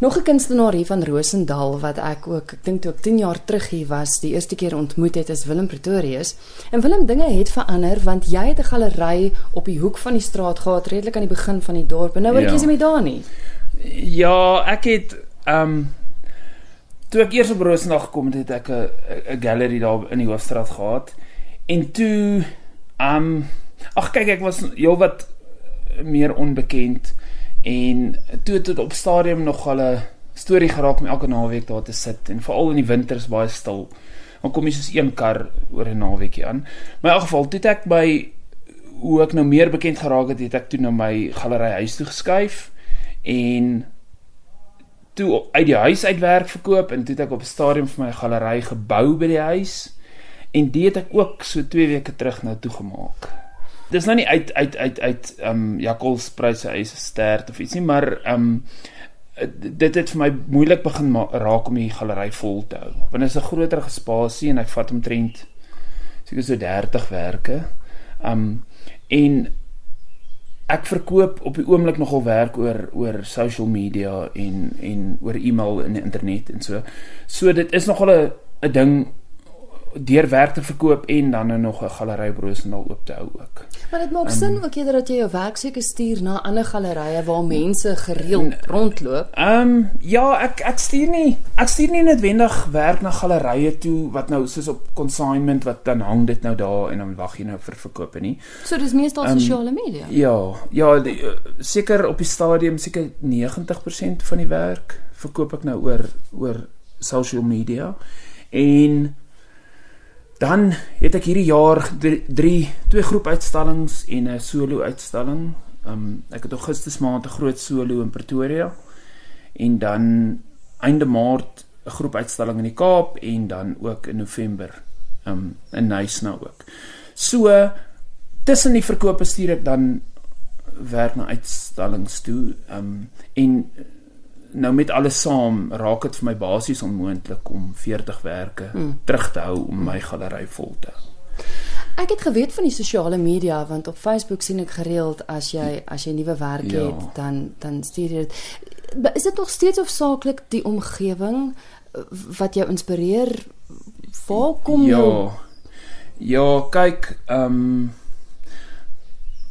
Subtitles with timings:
[0.00, 3.44] Nog 'n kunstenaar hier van Rosendal wat ek ook, ek dink toe ek 10 jaar
[3.44, 6.34] terug hier was, die eerste keer ontmoet het is Willem Pretorius.
[6.70, 10.22] En Willem, dinge het verander want jy het 'n galery op die hoek van die
[10.22, 12.16] straat gehad redelik aan die begin van die dorp.
[12.16, 12.52] En nou word Ja.
[12.52, 13.22] jy se met daar nie.
[13.94, 15.94] Ja, ek het ehm um,
[17.08, 18.88] toe ek eers op Rosendal gekom het, het ek 'n
[19.34, 21.14] 'n gallery daar in die Hoofstraat gehad.
[21.66, 22.44] En toe
[22.96, 23.46] ehm um,
[23.94, 25.26] ag kyk ek was heelwat
[26.02, 27.14] meer onbekend
[27.62, 30.02] en toe het dit op stadium nog al 'n
[30.34, 33.88] storie geraak om elke naweek daar te sit en veral in die winters baie stil.
[34.40, 36.66] Dan kom jy soos een kar oor 'n naweekie aan.
[37.00, 38.32] Maar in elk geval, toe ek by
[39.00, 42.06] hoe ek nou meer bekend geraak het, het ek toe na my galery huis toe
[42.06, 42.70] geskuif
[43.22, 43.86] en
[45.14, 48.04] toe uit die huis uit werk verkoop en toe het ek op 'n stadium vir
[48.04, 49.96] my galery gebou by die huis
[50.50, 53.49] en dit het ek ook so 2 weke terug nou toegemaak.
[53.90, 57.74] Dis nou nie uit uit uit uit ehm um, Jakkals pryse eise stert of iets
[57.74, 58.64] nie, maar ehm um,
[59.80, 62.90] dit het vir my moeilik begin raak om die galery vol te hou.
[63.10, 65.46] Want dit is 'n groter spasie en ek vat omtrent
[66.24, 67.62] seker so 30 werke.
[68.22, 68.64] Um
[69.08, 69.48] en
[70.70, 75.82] ek verkoop op die oomblik nogal werk oor oor social media en en oor e-mail
[75.84, 76.82] en internet en so.
[77.26, 79.06] So dit is nogal 'n 'n ding
[79.94, 83.28] deur werk te verkoop en dan nou nog 'n galery op Rosendal oop te hou
[83.32, 83.64] ook.
[83.90, 87.24] Maar dit maak sin ook eerder dat jy jou werk seker stuur na ander gallerye
[87.24, 89.28] waar mense gereeld rondloop.
[89.34, 94.10] Ehm um, ja, ek ek stuur nie ek stuur nie noodwendig werk na gallerye toe
[94.10, 97.44] wat nou soos op consignment wat dan hang dit nou daar en dan wag jy
[97.44, 98.38] nou vir verkope nie.
[98.64, 100.06] So dis meestal Ehm, sosiale media.
[100.08, 105.64] Ja, ja, die, eh, seker op die stadium seker 90% van die werk verkoop ek
[105.64, 106.66] nou oor oor
[106.98, 107.94] social media.
[108.50, 109.16] En
[110.40, 115.52] dan het ek hierdie jaar drie, drie twee groep uitstallings en 'n solo uitstalling.
[115.84, 118.72] Um ek het Augustus maand 'n groot solo in Pretoria
[119.52, 120.40] en dan
[120.80, 124.82] einde Maart 'n groep uitstalling in die Kaap en dan ook in November
[125.26, 126.64] um in Nysna ook.
[127.14, 127.70] So
[128.44, 130.00] tussen die verkope stuur ek dan
[130.90, 132.54] werk na uitstallings toe.
[132.70, 133.70] Um en
[134.52, 138.98] nou met alles saam raak dit vir my basies onmoontlik om 40 werke hmm.
[139.04, 141.06] terug te hou om my galery vol te hou.
[142.00, 145.82] Ek het geweet van die sosiale media want op Facebook sien ek gereeld as jy
[145.86, 146.86] as jy nuwe werk Ja.
[146.86, 148.32] het, dan dan stuur jy dit.
[149.14, 151.54] Is dit nog steeds hoofsaaklik die omgewing
[151.94, 152.02] eh,
[152.38, 153.46] wat jou inspireer?
[154.26, 154.98] Waar kom ja.
[154.98, 155.30] jou
[156.20, 157.92] Ja, kyk, ehm um,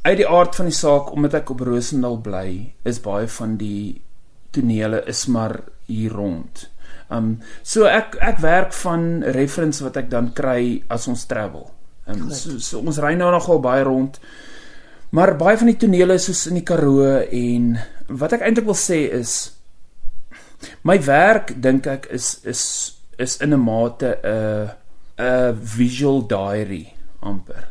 [0.02, 4.02] uit die aard van die saak omdat ek op Rosendal bly, is baie van die
[4.52, 6.68] tonele is maar hier rond.
[7.10, 11.70] Um so ek ek werk van reference wat ek dan kry as ons travel.
[12.10, 14.20] Um so, so ons ry nou nogal baie rond.
[15.10, 17.72] Maar baie van die tonele is soos in die Karoo en
[18.22, 19.56] wat ek eintlik wil sê is
[20.86, 22.64] my werk dink ek is is
[23.18, 24.70] is in 'n mate 'n
[25.18, 27.68] 'n visual diary amper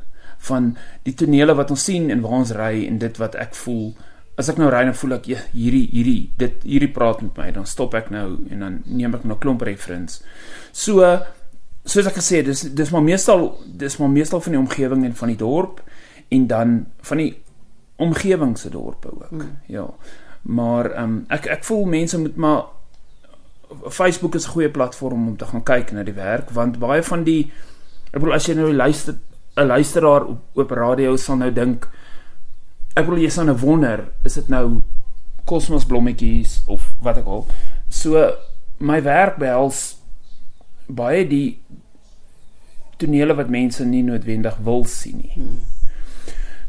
[0.49, 3.94] van die tonele wat ons sien en waar ons ry en dit wat ek voel
[4.38, 7.49] as ek nou ry dan voel ek ja, hierdie hierdie dit hierdie praat met my
[7.56, 10.22] dan stop ek nou en dan neem ek nou 'n klomp reference.
[10.72, 11.03] So
[11.84, 15.15] soos ek gesê het dis dis maar meestal dis maar meestal van die omgewing en
[15.15, 15.82] van die dorp
[16.31, 17.34] en dan van die
[17.97, 19.31] omgewing se dorpe ook.
[19.31, 19.59] Hmm.
[19.66, 19.88] Ja.
[20.43, 22.62] Maar ehm um, ek ek voel mense moet maar
[23.91, 27.25] Facebook is 'n goeie platform om te gaan kyk na die werk want baie van
[27.25, 27.50] die
[28.12, 29.15] ek bedoel as jy nou luister
[29.56, 31.88] 'n luisteraar op op radio sal nou dink
[32.99, 34.81] ek bedoel jy sal nou wonder is dit nou
[35.49, 37.47] kosmos blommetjies of wat ek al
[37.89, 38.27] so
[38.79, 39.97] my werk behels
[40.89, 41.59] baie die
[42.99, 45.33] tonele wat mense nie noodwendig wil sien nie.
[45.35, 45.59] Hmm.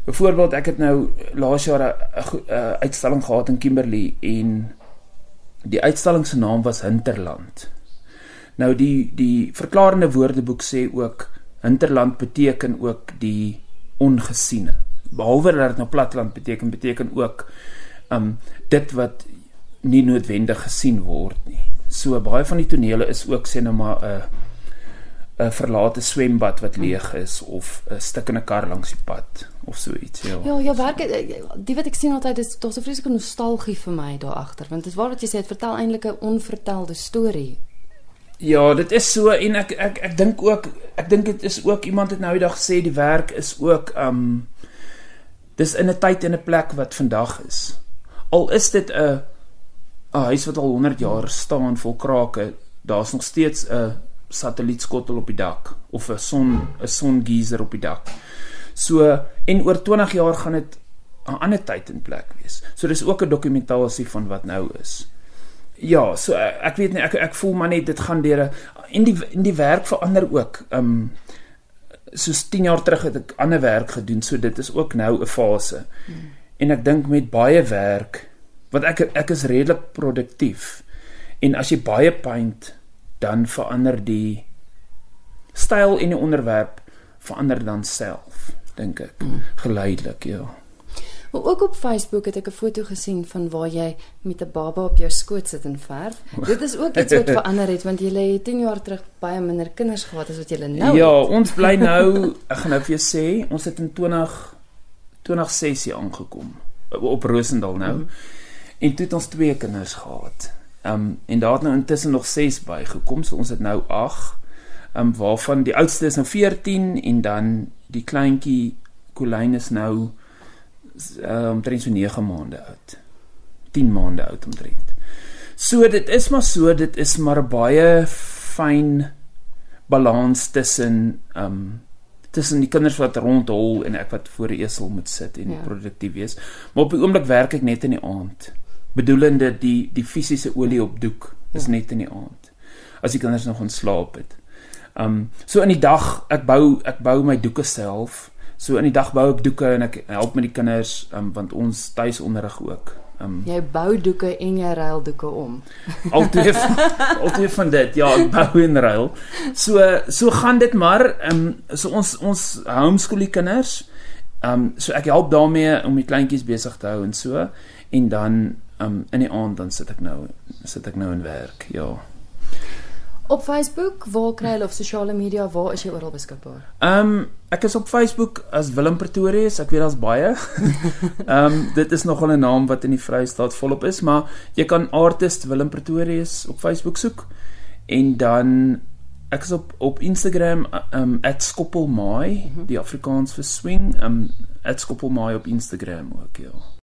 [0.06, 4.72] Byvoorbeeld ek het nou laas jaar 'n- 'n uitstalling gehad in Kimberley en
[5.64, 7.70] die uitstalling se naam was Hinterland.
[8.56, 11.28] Nou die die verklarende woordeboek sê ook
[11.62, 13.60] Hinterland beteken ook die
[13.98, 14.74] ongesiene.
[15.10, 17.46] Behalwe dat dit nou platland beteken, beteken ook
[18.08, 18.38] um
[18.68, 19.26] dit wat
[19.80, 21.60] nie noodwendig gesien word nie.
[21.88, 24.22] So baie van die tonele is ook sê nou maar 'n
[25.40, 29.92] 'n verlate swembad wat leeg is of 'n stukkende kar langs die pad of so
[30.00, 30.38] iets, ja.
[30.44, 33.92] Ja, ja, werk eh, die wat ek sien altyd is daar's 'n vreeslike nostalgie vir
[33.92, 36.94] my daar agter want dit is waar wat jy sê dit vertel eintlik 'n onvertelde
[36.94, 37.58] storie.
[38.36, 41.84] Ja, dit is so en ek ek ek dink ook ek dink dit is ook
[41.84, 44.48] iemand het nou die dag gesê die werk is ook um
[45.60, 47.78] dis in 'n tyd en 'n plek wat vandag is.
[48.30, 49.22] Al is dit 'n
[50.12, 53.96] 'n huis wat al 100 jaar staan vol krake, daar's nog steeds 'n
[54.28, 58.08] satellietskottel op die dak of 'n son 'n songeyser op die dak.
[58.74, 60.78] So en oor 20 jaar gaan dit
[61.26, 62.62] 'n ander tyd en plek wees.
[62.74, 65.06] So dis ook 'n dokumentasie van wat nou is.
[65.80, 68.48] ja, so ek, weet nie ek ek voel maar net dit gaan deur
[68.90, 70.64] en die en die werk verander ook.
[70.76, 71.12] Um
[72.12, 75.26] soos 10 jaar terug het ek ander werk gedoen, so dit is ook nou 'n
[75.26, 75.84] fase.
[76.06, 76.30] Hmm.
[76.56, 78.28] En ek dink met baie werk
[78.70, 80.82] wat ek ek is redelik produktief.
[81.40, 82.74] En as jy baie paint,
[83.18, 84.44] dan verander die
[85.52, 86.80] styl en die onderwerp
[87.18, 89.14] verander dan self, dink ek.
[89.18, 89.42] Hmm.
[89.54, 90.54] Geleidelik, ja.
[91.30, 94.84] Maar ook op Facebook het ek 'n foto gesien van waar jy met 'n baba
[94.84, 96.22] op jou skoot sit en verf.
[96.46, 99.70] Dit is ook iets wat verander het want jy het 10 jaar terug baie minder
[99.70, 101.28] kinders gehad as wat jy nou ja, het.
[101.28, 104.56] Ons bly nou, ek gaan nou vir jou sê, ons het in 20
[105.22, 106.54] 2006 aangekom
[106.88, 107.92] op Rosendal nou.
[107.92, 108.08] Mm -hmm.
[108.78, 110.52] En toe het ons twee kinders gehad.
[110.80, 114.36] Ehm um, en daar het nou intussen nog 6 bygekom, so ons het nou 8.
[114.92, 118.76] Ehm um, waarvan die oudste is nou 14 en dan die kleintjie
[119.12, 120.08] Colleen is nou
[121.18, 122.96] uh, omtrent so 9 maande oud.
[123.76, 124.94] 10 maande oud omtrent.
[125.60, 129.10] So dit is maar so, dit is maar baie fyn
[129.90, 131.80] balans tussen um
[132.30, 135.62] tussen die kinders wat rondhol en ek wat voor die esel moet sit en ja.
[135.66, 136.36] produktief wees.
[136.72, 138.52] Maar op die oomblik werk ek net in die aand.
[138.94, 141.74] Bedoelende die die fisiese olie op doek is ja.
[141.74, 142.52] net in die aand.
[143.02, 144.36] As die kinders nog ontslaap het.
[144.94, 148.28] Um so in die dag ek bou ek bou my doeke self.
[148.60, 151.54] So in die dag bou ek doeke en ek help met die kinders um, want
[151.56, 152.92] ons tuisonderrig ook.
[153.20, 155.54] Um, jy bou doeke en jy ruil doeke om.
[156.16, 156.58] Altyd
[157.24, 157.96] altyd van dit.
[158.00, 159.08] Ja, ek bou en ruil.
[159.56, 159.80] So
[160.12, 161.06] so gaan dit maar.
[161.30, 163.78] Um, so ons ons homeschool die kinders.
[164.44, 167.48] Um so ek help daarmee om die kleintjies besig te hou en so
[167.96, 168.40] en dan
[168.80, 170.26] um in die aand dan sit ek nou
[170.68, 171.64] sit ek nou in werk.
[171.72, 171.94] Ja.
[173.30, 176.64] Op Facebook, waar kry hulle of sosiale media, waar is jy oral beskikbaar?
[176.82, 179.60] Ehm um, ek is op Facebook as Willem Pretorius.
[179.62, 180.32] Ek weet daar's baie.
[180.34, 184.26] Ehm um, dit is nogal 'n naam wat in die Vrystaat volop is, maar
[184.58, 187.26] jy kan artist Willem Pretorius op Facebook soek
[187.86, 188.80] en dan
[189.30, 192.66] ek is op op Instagram ehm um, @skoppelmaai, mm -hmm.
[192.66, 196.70] die Afrikaans vir swing, ehm um, @skoppelmaai op Instagram ook, ja.